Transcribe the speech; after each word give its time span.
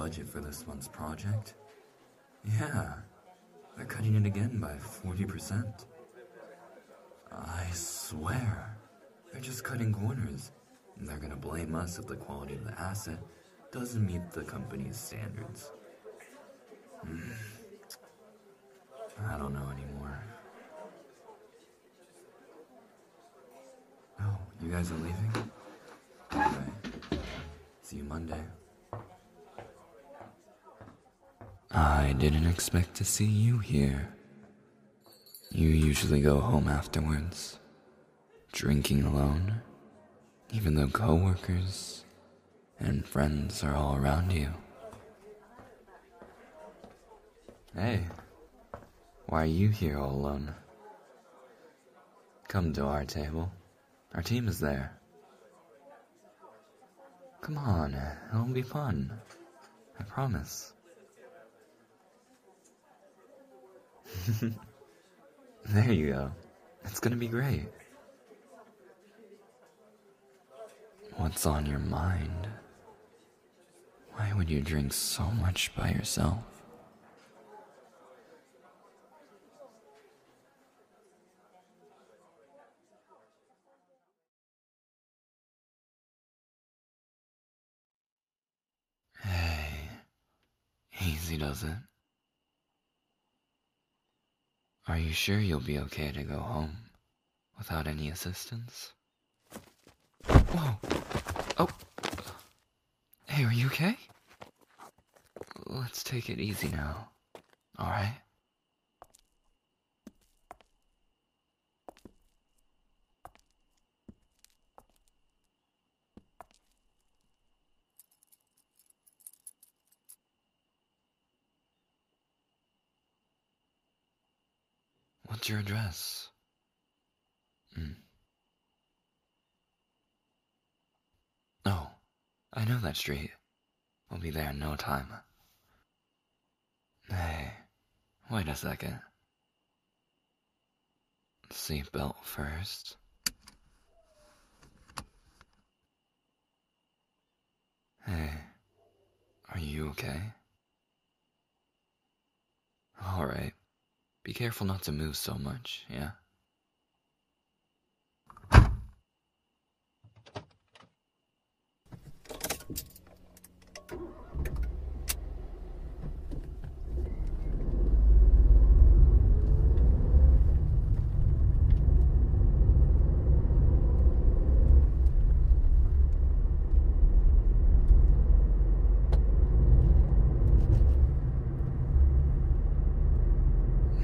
budget 0.00 0.26
for 0.26 0.40
this 0.40 0.66
month's 0.66 0.88
project? 0.88 1.52
Yeah, 2.58 2.94
they're 3.76 3.84
cutting 3.84 4.14
it 4.14 4.24
again 4.24 4.58
by 4.58 4.78
40%. 5.04 5.84
I 7.30 7.66
swear, 7.74 8.78
they're 9.30 9.42
just 9.42 9.62
cutting 9.62 9.92
corners. 9.92 10.52
And 10.98 11.06
they're 11.06 11.18
gonna 11.18 11.36
blame 11.36 11.74
us 11.74 11.98
if 11.98 12.06
the 12.06 12.16
quality 12.16 12.54
of 12.54 12.64
the 12.64 12.80
asset 12.80 13.18
doesn't 13.72 14.06
meet 14.06 14.30
the 14.30 14.42
company's 14.42 14.96
standards. 14.96 15.70
Hmm. 17.04 17.32
I 19.28 19.36
don't 19.36 19.52
know 19.52 19.68
anymore. 19.68 20.18
Oh, 24.18 24.38
you 24.62 24.70
guys 24.70 24.90
are 24.90 24.94
leaving? 24.94 25.50
Okay. 26.32 26.50
See 27.82 27.96
you 27.96 28.04
Monday. 28.04 28.42
I 31.72 32.14
didn't 32.18 32.46
expect 32.46 32.94
to 32.96 33.04
see 33.04 33.26
you 33.26 33.58
here. 33.58 34.12
You 35.52 35.68
usually 35.68 36.20
go 36.20 36.40
home 36.40 36.66
afterwards, 36.66 37.60
drinking 38.52 39.04
alone, 39.04 39.62
even 40.52 40.74
though 40.74 40.88
coworkers 40.88 42.04
and 42.80 43.06
friends 43.06 43.62
are 43.62 43.76
all 43.76 43.94
around 43.94 44.32
you. 44.32 44.48
Hey, 47.74 48.00
why 49.26 49.42
are 49.42 49.46
you 49.46 49.68
here 49.68 49.96
all 49.96 50.10
alone? 50.10 50.52
Come 52.48 52.72
to 52.72 52.84
our 52.84 53.04
table. 53.04 53.52
Our 54.12 54.22
team 54.22 54.48
is 54.48 54.58
there. 54.58 54.98
Come 57.40 57.56
on, 57.58 57.96
it'll 58.32 58.46
be 58.46 58.62
fun. 58.62 59.12
I 60.00 60.02
promise. 60.02 60.72
there 65.66 65.92
you 65.92 66.12
go. 66.12 66.32
It's 66.84 67.00
gonna 67.00 67.16
be 67.16 67.28
great. 67.28 67.68
What's 71.16 71.46
on 71.46 71.66
your 71.66 71.78
mind? 71.78 72.48
Why 74.12 74.32
would 74.34 74.50
you 74.50 74.60
drink 74.60 74.92
so 74.92 75.24
much 75.24 75.74
by 75.74 75.90
yourself? 75.90 76.44
Hey, 89.22 89.88
easy 91.00 91.36
does 91.36 91.62
it. 91.64 91.89
Are 94.90 94.98
you 94.98 95.12
sure 95.12 95.38
you'll 95.38 95.60
be 95.60 95.78
okay 95.78 96.10
to 96.10 96.24
go 96.24 96.38
home 96.38 96.76
without 97.56 97.86
any 97.86 98.08
assistance? 98.08 98.90
Whoa! 100.26 100.80
Oh! 101.58 101.68
Hey, 103.28 103.44
are 103.44 103.52
you 103.52 103.66
okay? 103.66 103.96
Let's 105.66 106.02
take 106.02 106.28
it 106.28 106.40
easy 106.40 106.70
now. 106.70 107.10
Alright? 107.78 108.14
What's 125.26 125.39
your 125.50 125.58
address? 125.58 126.28
Hmm. 127.74 127.92
Oh, 131.66 131.90
I 132.54 132.64
know 132.64 132.78
that 132.78 132.96
street. 132.96 133.32
We'll 134.10 134.20
be 134.20 134.30
there 134.30 134.50
in 134.50 134.60
no 134.60 134.76
time. 134.76 135.08
Hey, 137.08 137.50
wait 138.30 138.48
a 138.48 138.54
second. 138.54 139.00
Seatbelt 141.50 142.14
first. 142.22 142.96
Hey, 148.06 148.30
are 149.52 149.58
you 149.58 149.88
okay? 149.90 150.20
Alright. 153.04 153.54
Be 154.30 154.34
careful 154.34 154.64
not 154.64 154.82
to 154.82 154.92
move 154.92 155.16
so 155.16 155.34
much, 155.34 155.86
yeah? 155.90 156.10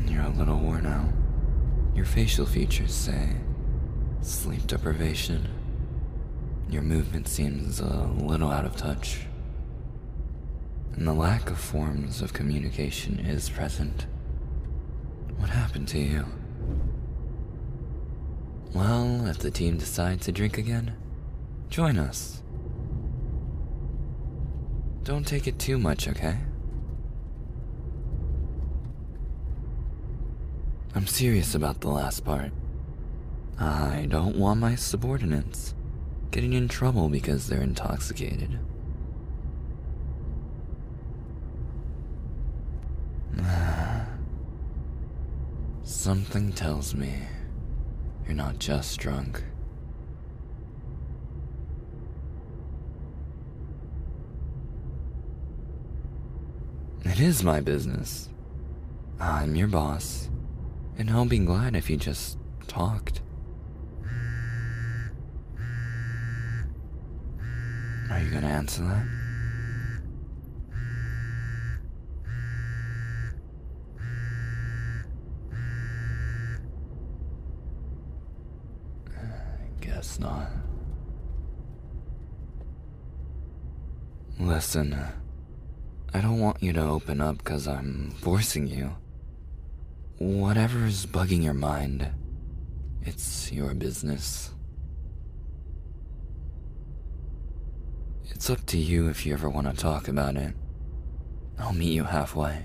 You're 0.09 0.23
a 0.25 0.31
little 0.31 0.57
worn 0.59 0.87
out. 0.87 1.11
Your 1.95 2.06
facial 2.17 2.47
features 2.47 2.95
say 2.95 3.29
sleep 4.23 4.67
deprivation. 4.67 5.47
Your 6.71 6.81
movement 6.81 7.29
seems 7.29 7.79
a 7.79 8.09
little 8.19 8.51
out 8.51 8.65
of 8.65 8.75
touch. 8.75 9.27
And 10.95 11.07
the 11.07 11.13
lack 11.13 11.51
of 11.51 11.59
forms 11.59 12.23
of 12.23 12.33
communication 12.33 13.19
is 13.19 13.51
present. 13.51 14.07
What 15.37 15.51
happened 15.51 15.89
to 15.89 15.99
you? 15.99 16.25
Well, 18.73 19.27
if 19.27 19.41
the 19.41 19.51
team 19.51 19.77
decides 19.77 20.25
to 20.25 20.33
drink 20.33 20.57
again, 20.57 20.97
join 21.69 21.99
us. 21.99 22.43
Don't 25.03 25.27
take 25.27 25.47
it 25.47 25.59
too 25.59 25.77
much, 25.77 26.09
okay? 26.09 26.39
I'm 30.97 31.07
serious 31.07 31.55
about 31.55 31.83
the 31.83 31.91
last 31.91 32.25
part. 32.25 32.51
I 33.59 34.07
don't 34.09 34.37
want 34.37 34.61
my 34.61 34.77
subordinates 34.77 35.75
getting 36.31 36.55
in 36.55 36.69
trouble 36.69 37.11
because 37.11 37.49
they're 37.49 37.61
intoxicated. 37.61 38.59
Something 45.83 46.55
tells 46.55 46.95
me 46.95 47.13
you're 48.25 48.35
not 48.35 48.59
just 48.59 48.99
drunk. 48.99 49.45
It 57.05 57.21
is 57.21 57.45
my 57.45 57.61
business. 57.61 58.31
I'm 59.21 59.55
your 59.55 59.69
boss, 59.69 60.31
and 60.99 61.11
I'll 61.11 61.27
be 61.27 61.39
glad 61.39 61.77
if 61.77 61.91
you 61.91 61.97
just 61.97 62.39
talked. 62.67 63.21
Are 68.11 68.21
you 68.21 68.31
gonna 68.31 68.47
answer 68.47 68.83
that? 68.83 69.07
I 79.15 79.85
guess 79.85 80.19
not. 80.19 80.51
Listen, 84.39 84.97
I 86.15 86.21
don't 86.21 86.39
want 86.39 86.63
you 86.63 86.73
to 86.75 86.83
open 86.83 87.21
up 87.21 87.39
because 87.39 87.67
I'm 87.67 88.13
forcing 88.21 88.67
you. 88.67 88.95
Whatever's 90.19 91.05
bugging 91.05 91.45
your 91.45 91.53
mind, 91.55 92.11
it's 93.03 93.53
your 93.53 93.75
business. 93.75 94.51
It's 98.31 98.49
up 98.49 98.65
to 98.67 98.79
you 98.79 99.09
if 99.09 99.27
you 99.27 99.35
ever 99.35 99.51
want 99.51 99.67
to 99.71 99.77
talk 99.77 100.09
about 100.09 100.37
it. 100.37 100.55
I'll 101.59 101.75
meet 101.75 101.93
you 101.93 102.05
halfway. 102.05 102.65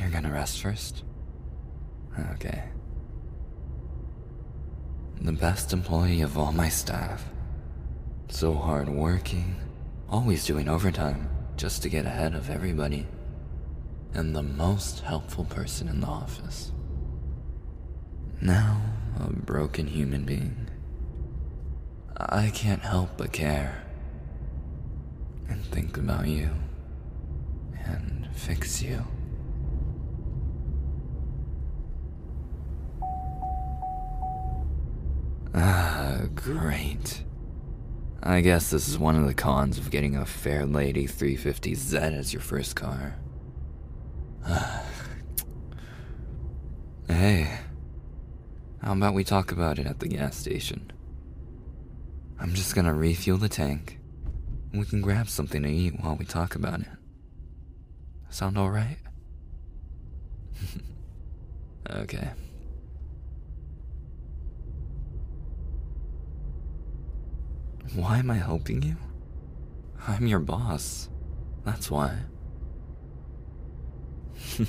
You're 0.00 0.10
gonna 0.10 0.32
rest 0.32 0.60
first? 0.62 1.04
Okay. 2.32 2.64
the 5.20 5.32
best 5.32 5.72
employee 5.72 6.22
of 6.22 6.38
all 6.38 6.52
my 6.52 6.68
staff. 6.68 7.24
So 8.28 8.54
hardworking, 8.54 9.54
always 10.10 10.44
doing 10.44 10.68
overtime 10.68 11.28
just 11.56 11.82
to 11.82 11.88
get 11.88 12.04
ahead 12.06 12.34
of 12.34 12.50
everybody. 12.50 13.06
And 14.12 14.34
the 14.34 14.42
most 14.42 15.00
helpful 15.00 15.44
person 15.44 15.88
in 15.88 16.00
the 16.00 16.06
office. 16.06 16.72
Now, 18.40 18.80
a 19.18 19.30
broken 19.30 19.86
human 19.86 20.24
being. 20.24 20.68
I 22.16 22.50
can't 22.50 22.82
help 22.82 23.10
but 23.16 23.32
care 23.32 23.84
and 25.48 25.64
think 25.64 25.96
about 25.96 26.26
you 26.26 26.50
and 27.84 28.28
fix 28.34 28.82
you. 28.82 29.04
Ah, 35.54 36.22
great. 36.34 37.22
I 38.26 38.40
guess 38.40 38.70
this 38.70 38.88
is 38.88 38.98
one 38.98 39.14
of 39.14 39.24
the 39.24 39.34
cons 39.34 39.78
of 39.78 39.92
getting 39.92 40.16
a 40.16 40.22
Fairlady 40.22 41.08
350Z 41.08 41.94
as 42.12 42.32
your 42.32 42.42
first 42.42 42.74
car. 42.74 43.14
hey, 47.08 47.60
how 48.82 48.94
about 48.94 49.14
we 49.14 49.22
talk 49.22 49.52
about 49.52 49.78
it 49.78 49.86
at 49.86 50.00
the 50.00 50.08
gas 50.08 50.36
station? 50.36 50.90
I'm 52.40 52.52
just 52.52 52.74
gonna 52.74 52.92
refuel 52.92 53.38
the 53.38 53.48
tank. 53.48 54.00
We 54.74 54.84
can 54.86 55.02
grab 55.02 55.28
something 55.28 55.62
to 55.62 55.70
eat 55.70 55.94
while 56.00 56.16
we 56.16 56.24
talk 56.24 56.56
about 56.56 56.80
it. 56.80 56.88
Sound 58.30 58.58
alright? 58.58 58.98
okay. 61.90 62.30
Why 67.94 68.18
am 68.18 68.30
I 68.30 68.36
helping 68.36 68.82
you? 68.82 68.96
I'm 70.06 70.26
your 70.26 70.40
boss. 70.40 71.08
That's 71.64 71.90
why. 71.90 72.18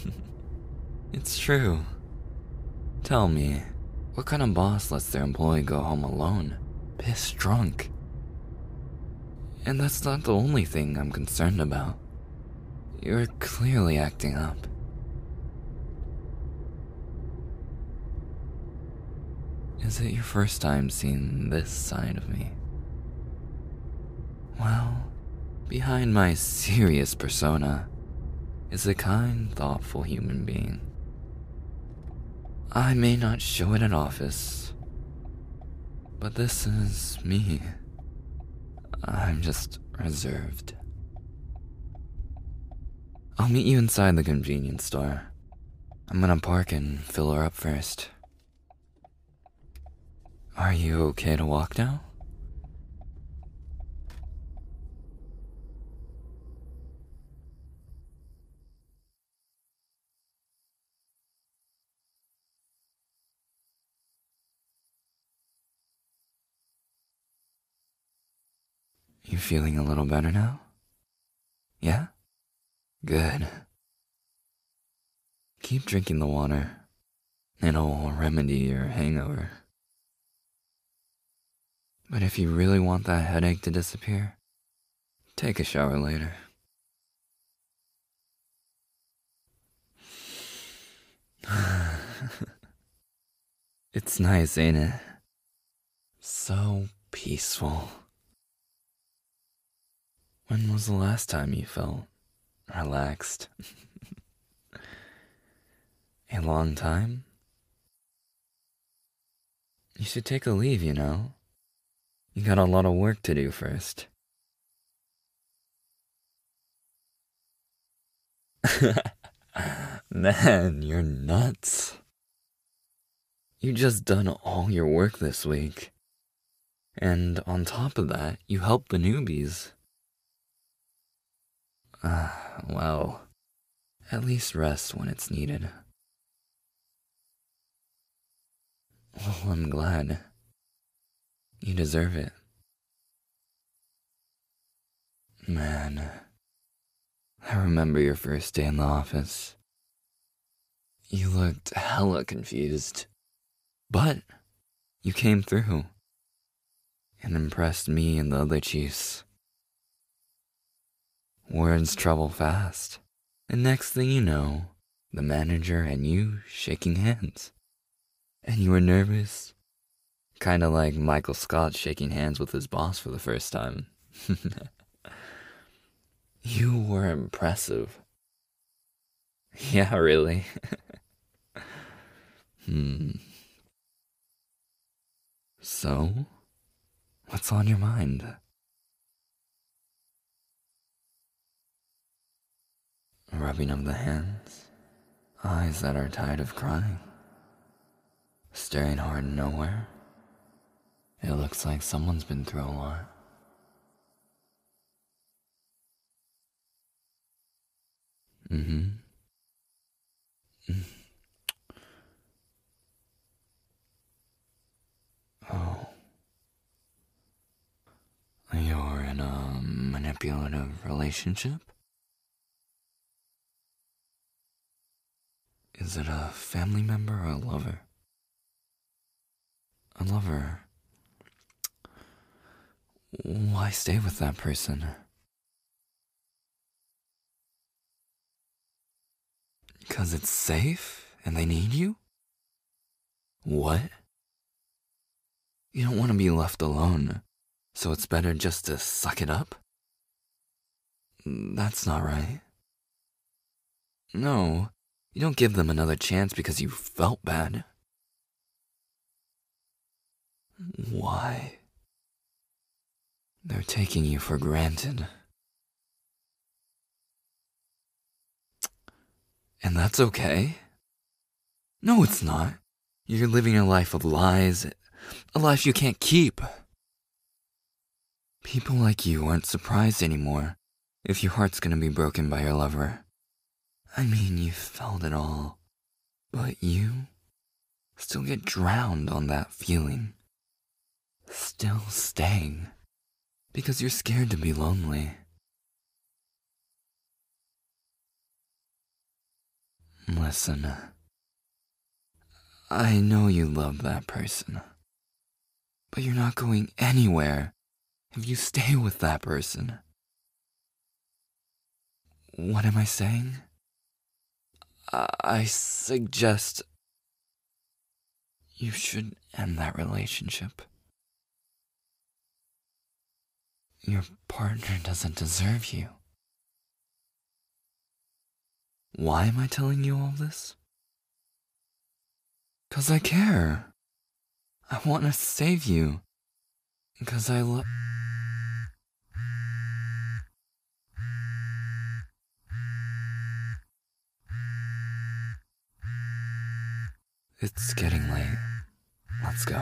it's 1.14 1.38
true. 1.38 1.80
Tell 3.04 3.28
me, 3.28 3.62
what 4.14 4.26
kind 4.26 4.42
of 4.42 4.54
boss 4.54 4.92
lets 4.92 5.10
their 5.10 5.24
employee 5.24 5.62
go 5.62 5.80
home 5.80 6.04
alone, 6.04 6.58
pissed 6.98 7.38
drunk? 7.38 7.92
And 9.66 9.80
that's 9.80 10.04
not 10.06 10.24
the 10.24 10.34
only 10.34 10.66
thing 10.66 10.98
I'm 10.98 11.12
concerned 11.12 11.62
about. 11.62 11.98
You're 13.02 13.28
clearly 13.40 13.98
acting 13.98 14.36
up. 14.36 14.68
Is 19.84 20.02
it 20.02 20.12
your 20.12 20.24
first 20.24 20.62
time 20.62 20.90
seeing 20.90 21.50
this 21.50 21.70
side 21.70 22.18
of 22.18 22.28
me? 22.28 22.52
Well, 24.60 25.12
behind 25.68 26.14
my 26.14 26.34
serious 26.34 27.14
persona 27.14 27.88
is 28.72 28.88
a 28.88 28.96
kind, 28.96 29.54
thoughtful 29.54 30.04
human 30.04 30.46
being. 30.46 30.82
I 32.72 32.94
may 32.94 33.16
not 33.16 33.42
show 33.42 33.74
it 33.74 33.82
at 33.82 33.94
office, 33.94 34.74
but 36.20 36.36
this 36.36 36.68
is 36.68 37.18
me. 37.24 37.62
I'm 39.04 39.42
just 39.42 39.80
reserved. 40.00 40.74
I'll 43.40 43.50
meet 43.50 43.68
you 43.68 43.78
inside 43.78 44.16
the 44.16 44.24
convenience 44.24 44.84
store. 44.84 45.32
I'm 46.10 46.20
gonna 46.20 46.40
park 46.40 46.72
and 46.72 47.00
fill 47.00 47.32
her 47.32 47.44
up 47.44 47.54
first. 47.54 48.10
Are 50.58 50.74
you 50.74 51.04
okay 51.10 51.36
to 51.36 51.46
walk 51.46 51.78
now? 51.78 52.02
You 69.28 69.38
feeling 69.38 69.78
a 69.78 69.84
little 69.84 70.06
better 70.06 70.32
now? 70.32 70.62
Yeah? 71.82 72.08
Good. 73.04 73.46
Keep 75.62 75.84
drinking 75.84 76.20
the 76.20 76.26
water. 76.26 76.78
It'll 77.62 78.14
remedy 78.18 78.60
your 78.60 78.86
hangover. 78.86 79.52
But 82.10 82.24
if 82.24 82.40
you 82.40 82.50
really 82.50 82.80
want 82.80 83.06
that 83.08 83.28
headache 83.28 83.62
to 83.64 83.72
disappear, 83.72 84.38
take 85.36 85.60
a 85.60 85.66
shower 85.66 86.00
later. 86.00 86.36
it's 93.94 94.22
nice, 94.22 94.58
ain't 94.58 94.78
it? 94.78 94.94
So 96.22 96.88
peaceful. 97.12 97.92
When 100.48 100.72
was 100.72 100.86
the 100.86 100.94
last 100.94 101.30
time 101.30 101.54
you 101.54 101.66
felt 101.66 102.06
relaxed? 102.74 103.50
a 106.32 106.40
long 106.40 106.74
time? 106.74 107.26
You 109.98 110.06
should 110.06 110.24
take 110.24 110.46
a 110.46 110.52
leave, 110.52 110.82
you 110.82 110.94
know. 110.94 111.34
You 112.34 112.44
got 112.44 112.58
a 112.58 112.64
lot 112.64 112.86
of 112.86 112.94
work 112.94 113.22
to 113.24 113.36
do 113.36 113.52
first. 113.52 114.08
Man, 120.10 120.82
you're 120.82 121.02
nuts. 121.02 121.98
You 123.60 123.74
just 123.74 124.06
done 124.06 124.30
all 124.30 124.72
your 124.72 124.88
work 124.88 125.18
this 125.18 125.46
week. 125.46 125.92
And 126.98 127.42
on 127.46 127.66
top 127.66 127.98
of 127.98 128.08
that, 128.10 128.40
you 128.48 128.60
helped 128.60 128.92
the 128.92 128.98
newbies. 128.98 129.72
Ah, 132.04 132.62
well, 132.70 133.22
at 134.12 134.24
least 134.24 134.56
rest 134.56 134.96
when 134.96 135.08
it's 135.08 135.32
needed. 135.32 135.70
Well, 139.16 139.52
I'm 139.52 139.70
glad. 139.70 140.20
You 141.60 141.74
deserve 141.74 142.16
it. 142.16 142.32
Man, 145.48 146.12
I 147.50 147.56
remember 147.56 148.00
your 148.00 148.16
first 148.16 148.54
day 148.54 148.66
in 148.66 148.78
the 148.78 148.84
office. 148.84 149.56
You 151.10 151.30
looked 151.30 151.74
hella 151.74 152.26
confused. 152.26 153.06
But 153.90 154.18
you 155.02 155.14
came 155.14 155.42
through 155.42 155.86
and 157.24 157.36
impressed 157.36 157.88
me 157.88 158.18
and 158.18 158.32
the 158.32 158.40
other 158.40 158.60
chiefs. 158.60 159.24
Words 161.50 161.96
travel 161.96 162.28
fast, 162.28 163.00
and 163.48 163.64
next 163.64 163.92
thing 163.92 164.12
you 164.12 164.20
know, 164.20 164.66
the 165.14 165.22
manager 165.22 165.82
and 165.82 166.06
you 166.06 166.40
shaking 166.46 166.98
hands. 166.98 167.54
And 168.44 168.58
you 168.58 168.72
were 168.72 168.82
nervous, 168.82 169.54
kind 170.42 170.62
of 170.62 170.74
like 170.74 170.96
Michael 170.96 171.34
Scott 171.34 171.74
shaking 171.74 172.12
hands 172.12 172.38
with 172.38 172.52
his 172.52 172.68
boss 172.68 173.00
for 173.00 173.10
the 173.10 173.20
first 173.20 173.54
time. 173.54 173.86
you 176.44 176.78
were 176.78 177.10
impressive. 177.10 177.98
Yeah, 179.72 179.96
really. 179.96 180.44
hmm. 182.66 183.12
So, 185.62 186.26
what's 187.30 187.54
on 187.54 187.68
your 187.68 187.78
mind? 187.78 188.36
Rubbing 193.38 193.70
of 193.70 193.86
the 193.86 193.94
hands, 193.94 194.66
eyes 195.44 195.82
that 195.82 195.96
are 195.96 196.10
tired 196.10 196.40
of 196.40 196.56
crying, 196.56 197.00
staring 198.54 198.98
hard 198.98 199.26
nowhere. 199.26 199.88
It 201.22 201.34
looks 201.34 201.66
like 201.66 201.82
someone's 201.82 202.24
been 202.24 202.46
through 202.46 202.62
a 202.62 202.72
lot. 202.72 203.06
Mm-hmm. 208.52 208.88
Mm. 210.70 210.84
Oh. 215.52 215.88
You're 218.54 219.04
in 219.10 219.20
a 219.20 219.60
manipulative 219.62 220.86
relationship? 220.86 221.62
Is 225.78 225.98
it 225.98 226.08
a 226.08 226.30
family 226.34 226.82
member 226.82 227.14
or 227.14 227.32
a 227.32 227.38
lover? 227.38 227.82
a 230.00 230.04
lover. 230.04 230.60
Why 233.24 233.70
stay 233.70 234.00
with 234.00 234.20
that 234.20 234.38
person? 234.38 234.86
Because 239.80 240.14
it's 240.14 240.30
safe 240.30 241.08
and 241.26 241.36
they 241.36 241.46
need 241.46 241.74
you? 241.74 241.96
What? 243.44 243.82
You 245.74 245.86
don't 245.86 245.98
want 245.98 246.12
to 246.12 246.18
be 246.18 246.30
left 246.30 246.62
alone, 246.62 247.22
so 247.76 247.92
it's 247.92 248.06
better 248.06 248.34
just 248.34 248.66
to 248.66 248.78
suck 248.78 249.22
it 249.22 249.30
up? 249.30 249.56
That's 251.26 251.86
not 251.86 252.04
right. 252.04 252.42
No, 254.14 254.70
you 255.18 255.22
don't 255.22 255.36
give 255.36 255.56
them 255.56 255.72
another 255.72 255.96
chance 255.96 256.32
because 256.32 256.62
you 256.62 256.70
felt 256.70 257.26
bad. 257.26 257.64
Why? 260.92 261.58
They're 263.44 263.64
taking 263.64 264.06
you 264.06 264.20
for 264.20 264.38
granted. 264.38 265.08
And 269.64 269.76
that's 269.76 270.00
okay. 270.00 270.58
No, 271.82 272.04
it's 272.04 272.22
not. 272.22 272.54
You're 273.08 273.28
living 273.28 273.58
a 273.58 273.66
life 273.66 273.96
of 273.96 274.06
lies, 274.06 274.68
a 275.34 275.40
life 275.40 275.66
you 275.66 275.74
can't 275.74 276.00
keep. 276.00 276.42
People 278.44 278.76
like 278.76 279.04
you 279.08 279.26
aren't 279.26 279.48
surprised 279.48 280.04
anymore 280.04 280.58
if 281.04 281.24
your 281.24 281.32
heart's 281.32 281.60
gonna 281.60 281.76
be 281.76 281.90
broken 281.90 282.30
by 282.30 282.44
your 282.44 282.54
lover. 282.54 283.04
I 283.96 284.04
mean, 284.04 284.38
you 284.38 284.52
felt 284.52 285.04
it 285.04 285.14
all, 285.14 285.60
but 286.32 286.56
you 286.62 287.08
still 287.96 288.24
get 288.24 288.46
drowned 288.46 289.10
on 289.10 289.28
that 289.28 289.54
feeling. 289.54 290.14
Still 291.30 291.80
staying 291.90 292.68
because 293.54 293.82
you're 293.82 293.90
scared 293.90 294.30
to 294.32 294.38
be 294.38 294.54
lonely. 294.54 295.12
Listen, 300.08 300.72
I 302.70 303.00
know 303.00 303.28
you 303.28 303.46
love 303.46 303.82
that 303.84 304.08
person, 304.08 304.62
but 305.92 306.04
you're 306.04 306.14
not 306.14 306.36
going 306.36 306.72
anywhere 306.78 307.54
if 308.16 308.28
you 308.28 308.36
stay 308.36 308.76
with 308.76 309.00
that 309.00 309.22
person. 309.22 309.80
What 312.36 312.66
am 312.66 312.78
I 312.78 312.84
saying? 312.84 313.38
I 314.92 315.44
suggest 315.46 316.62
you 318.56 318.72
should 318.72 319.16
end 319.38 319.58
that 319.58 319.78
relationship. 319.78 320.62
Your 323.82 324.04
partner 324.28 324.80
doesn't 324.84 325.16
deserve 325.16 325.74
you. 325.74 325.90
Why 328.96 329.26
am 329.26 329.38
I 329.38 329.48
telling 329.48 329.84
you 329.84 329.98
all 329.98 330.14
this? 330.18 330.56
Because 332.70 332.90
I 332.90 333.00
care. 333.00 333.68
I 334.72 334.80
want 334.86 335.04
to 335.04 335.14
save 335.14 335.66
you. 335.66 336.02
Because 337.00 337.30
I 337.30 337.42
love. 337.42 337.64
It's 347.40 347.72
getting 347.76 348.02
late. 348.10 348.26
Let's 349.24 349.46
go. 349.46 349.60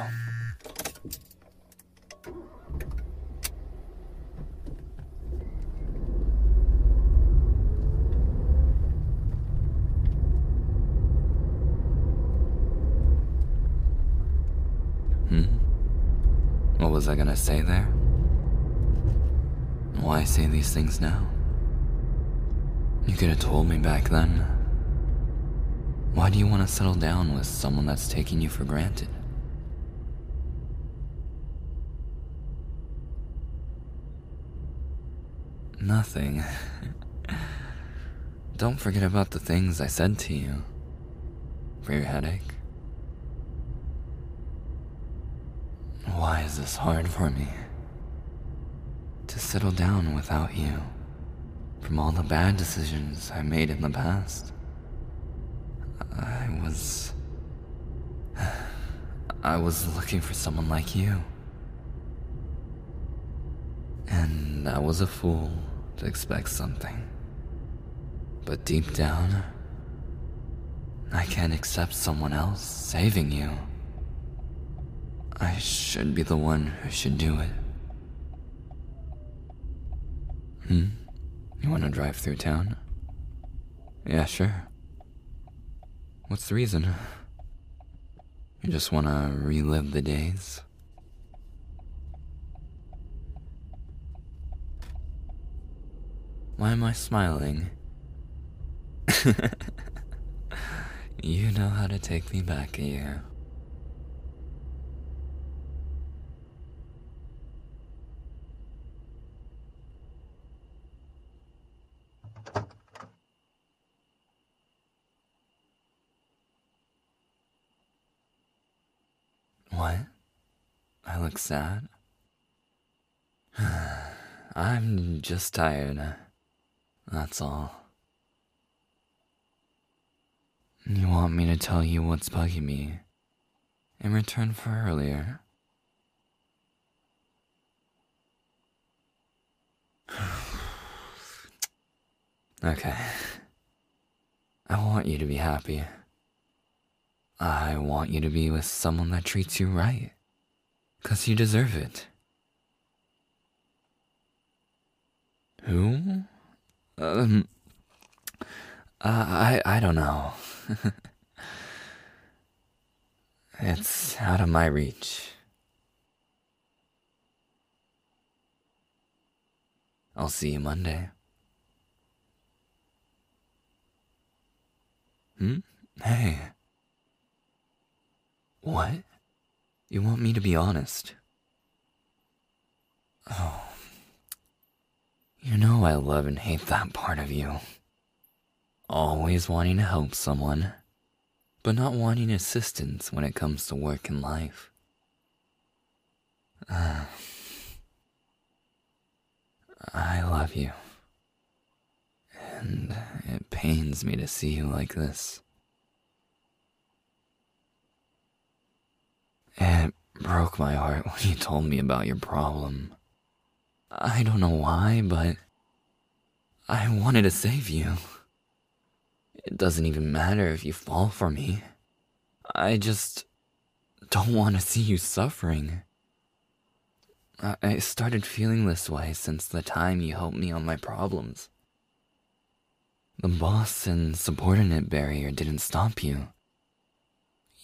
Hmm? 15.28 15.44
What 16.78 16.92
was 16.92 17.10
I 17.10 17.16
gonna 17.16 17.36
say 17.36 17.60
there? 17.60 17.84
Why 20.00 20.24
say 20.24 20.46
these 20.46 20.74
things 20.74 21.02
now? 21.02 21.28
You 23.06 23.18
could 23.18 23.28
have 23.28 23.42
told 23.42 23.68
me 23.68 23.80
back 23.80 24.08
then. 24.08 24.55
Why 26.16 26.30
do 26.30 26.40
you 26.40 26.48
want 26.48 26.66
to 26.66 26.74
settle 26.74 26.94
down 26.96 27.34
with 27.34 27.46
someone 27.46 27.86
that's 27.86 28.08
taking 28.08 28.40
you 28.40 28.48
for 28.48 28.64
granted? 28.64 29.10
Nothing. 35.82 36.42
Don't 38.56 38.80
forget 38.80 39.04
about 39.04 39.32
the 39.32 39.40
things 39.40 39.82
I 39.82 39.88
said 39.88 40.18
to 40.20 40.34
you. 40.34 40.64
For 41.82 41.92
your 41.92 42.04
headache. 42.04 42.54
Why 46.14 46.44
is 46.44 46.58
this 46.58 46.78
hard 46.78 47.10
for 47.10 47.30
me? 47.30 47.50
To 49.28 49.38
settle 49.38 49.72
down 49.72 50.16
without 50.16 50.56
you. 50.56 50.82
From 51.82 52.00
all 52.00 52.14
the 52.14 52.24
bad 52.24 52.56
decisions 52.56 53.32
I 53.36 53.42
made 53.42 53.70
in 53.70 53.82
the 53.82 53.90
past. 53.90 54.54
I 56.46 56.64
was. 56.64 57.14
I 59.44 59.58
was 59.58 59.96
looking 59.96 60.22
for 60.22 60.34
someone 60.34 60.70
like 60.70 60.96
you. 60.96 61.24
And 64.08 64.68
I 64.70 64.80
was 64.80 65.02
a 65.02 65.08
fool 65.08 65.52
to 65.98 66.06
expect 66.06 66.50
something. 66.50 67.10
But 68.44 68.66
deep 68.66 68.94
down, 68.94 69.44
I 71.12 71.26
can't 71.26 71.54
accept 71.54 71.94
someone 71.94 72.34
else 72.34 72.62
saving 72.62 73.32
you. 73.32 73.52
I 75.38 75.58
should 75.58 76.16
be 76.16 76.24
the 76.24 76.38
one 76.38 76.68
who 76.68 76.90
should 76.92 77.18
do 77.18 77.40
it. 77.40 77.50
Hmm? 80.68 80.86
You 81.62 81.70
want 81.70 81.84
to 81.84 81.90
drive 81.90 82.16
through 82.16 82.38
town? 82.38 82.76
Yeah, 84.06 84.26
sure. 84.26 84.68
What's 86.28 86.50
the 86.50 86.56
reason? 86.56 86.92
You 88.64 88.72
just 88.72 88.92
want 88.92 89.06
to 89.06 89.32
relive 89.38 89.92
the 89.92 90.02
days? 90.02 90.62
Why 96.58 96.72
am 96.72 96.84
I 96.84 96.94
smiling? 96.94 97.70
you 101.22 101.52
know 101.52 101.70
how 101.70 101.86
to 101.86 102.00
take 102.00 102.34
me 102.34 102.42
back 102.42 102.80
a 102.80 102.82
year. 102.82 103.24
What? 119.76 119.98
I 121.06 121.20
look 121.20 121.38
sad? 121.38 121.90
I'm 124.56 125.20
just 125.22 125.54
tired. 125.54 126.16
That's 127.12 127.42
all. 127.42 127.76
You 130.88 131.10
want 131.10 131.34
me 131.34 131.46
to 131.48 131.58
tell 131.58 131.84
you 131.84 132.02
what's 132.02 132.30
bugging 132.30 132.62
me 132.62 133.00
in 134.00 134.14
return 134.14 134.54
for 134.54 134.70
earlier? 134.70 135.42
okay. 142.64 142.96
I 144.70 144.78
want 144.78 145.08
you 145.08 145.18
to 145.18 145.26
be 145.26 145.36
happy. 145.36 145.84
I 147.40 147.78
want 147.78 148.12
you 148.12 148.22
to 148.22 148.30
be 148.30 148.50
with 148.50 148.66
someone 148.66 149.12
that 149.12 149.26
treats 149.26 149.60
you 149.60 149.68
right. 149.68 150.12
Because 151.02 151.28
you 151.28 151.36
deserve 151.36 151.76
it. 151.76 152.08
Who? 155.64 156.24
Um. 156.98 157.48
I, 159.02 159.62
I 159.66 159.80
don't 159.80 159.96
know. 159.96 160.34
it's 163.60 164.20
out 164.20 164.42
of 164.42 164.50
my 164.50 164.66
reach. 164.66 165.30
I'll 170.16 170.30
see 170.30 170.52
you 170.52 170.60
Monday. 170.60 171.10
Hmm? 175.38 175.58
Hey. 176.02 176.40
What? 178.66 179.04
You 179.90 180.02
want 180.02 180.22
me 180.22 180.34
to 180.34 180.42
be 180.42 180.56
honest? 180.56 181.14
Oh. 183.30 183.62
You 185.40 185.56
know 185.56 185.86
I 185.86 185.94
love 185.94 186.26
and 186.26 186.40
hate 186.40 186.66
that 186.66 186.92
part 186.92 187.20
of 187.20 187.32
you. 187.32 187.60
Always 188.90 189.48
wanting 189.48 189.78
to 189.78 189.84
help 189.84 190.16
someone, 190.16 190.74
but 191.62 191.76
not 191.76 191.94
wanting 191.94 192.32
assistance 192.32 193.14
when 193.14 193.24
it 193.24 193.36
comes 193.36 193.68
to 193.68 193.76
work 193.76 194.10
and 194.10 194.20
life. 194.20 194.72
Uh, 196.68 197.06
I 199.94 200.24
love 200.24 200.56
you. 200.56 200.72
And 202.58 202.96
it 203.30 203.52
pains 203.52 204.04
me 204.04 204.16
to 204.16 204.28
see 204.28 204.54
you 204.54 204.66
like 204.66 204.96
this. 204.96 205.44
It 209.58 209.94
broke 210.14 210.60
my 210.60 210.74
heart 210.76 211.06
when 211.06 211.30
you 211.30 211.36
told 211.36 211.66
me 211.66 211.80
about 211.80 212.08
your 212.08 212.18
problem. 212.18 212.96
I 213.92 214.24
don't 214.24 214.40
know 214.40 214.50
why, 214.50 215.02
but 215.04 215.38
I 216.68 216.90
wanted 216.94 217.22
to 217.24 217.32
save 217.32 217.70
you. 217.70 217.94
It 219.44 219.58
doesn't 219.58 219.86
even 219.86 220.12
matter 220.12 220.48
if 220.48 220.66
you 220.66 220.74
fall 220.74 221.10
for 221.10 221.30
me. 221.30 221.62
I 222.54 222.78
just 222.78 223.26
don't 224.10 224.34
want 224.34 224.56
to 224.56 224.62
see 224.62 224.82
you 224.82 224.98
suffering. 224.98 225.84
I 227.40 227.80
started 227.80 228.26
feeling 228.26 228.66
this 228.66 228.90
way 228.90 229.14
since 229.14 229.48
the 229.48 229.62
time 229.62 230.02
you 230.02 230.16
helped 230.16 230.38
me 230.38 230.52
on 230.52 230.66
my 230.66 230.78
problems. 230.78 231.50
The 233.22 233.28
boss 233.28 233.88
and 233.88 234.18
subordinate 234.18 234.90
barrier 234.90 235.32
didn't 235.32 235.60
stop 235.60 236.04
you. 236.04 236.30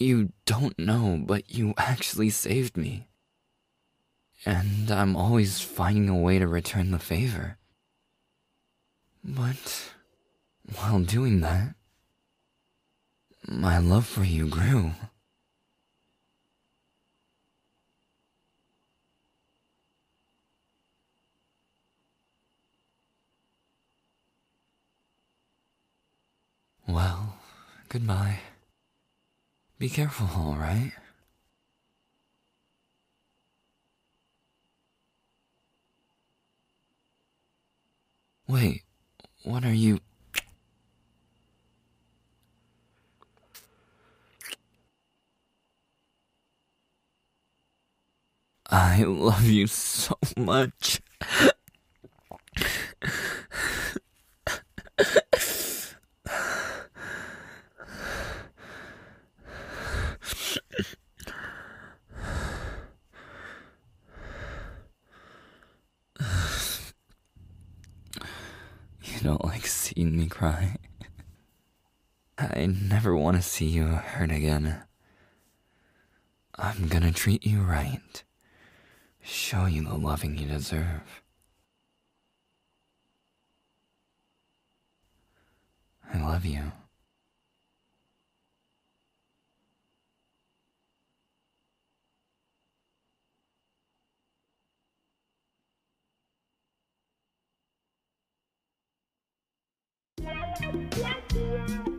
You 0.02 0.32
don't 0.48 0.80
know, 0.80 1.22
but 1.24 1.52
you 1.52 1.76
actually 1.78 2.32
saved 2.32 2.76
me. 2.76 3.08
And 4.48 4.90
I'm 4.90 5.16
always 5.16 5.62
finding 5.62 6.10
a 6.10 6.18
way 6.18 6.40
to 6.40 6.48
return 6.48 6.90
the 6.90 6.98
favor. 6.98 7.58
But 9.24 9.92
while 10.76 11.02
doing 11.02 11.42
that, 11.42 11.76
my 13.48 13.78
love 13.78 14.08
for 14.08 14.24
you 14.24 14.48
grew. 14.48 14.94
Well, 26.88 27.36
goodbye. 27.88 28.40
Be 29.82 29.90
careful, 29.90 30.28
alright? 30.40 30.92
Wait, 38.48 38.84
what 39.42 39.66
are 39.66 39.74
you. 39.74 40.00
I 48.70 49.02
love 49.02 49.46
you 49.46 49.66
so 49.66 50.16
much. 50.38 51.02
You 69.04 69.20
don't 69.22 69.44
like 69.46 69.66
cry. 70.32 70.78
I 72.38 72.66
never 72.66 73.16
want 73.16 73.38
to 73.38 73.44
see 73.44 73.68
you 73.68 73.86
hurt 73.86 74.32
again. 74.32 74.82
I'm 76.56 76.88
gonna 76.88 77.12
treat 77.12 77.46
you 77.46 77.62
right. 77.62 78.24
Show 79.22 79.66
you 79.66 79.84
the 79.84 79.94
loving 79.94 80.38
you 80.38 80.48
deserve. 80.48 81.22
I 86.12 86.20
love 86.20 86.46
you. 86.46 86.72
Yeah. 100.60 101.91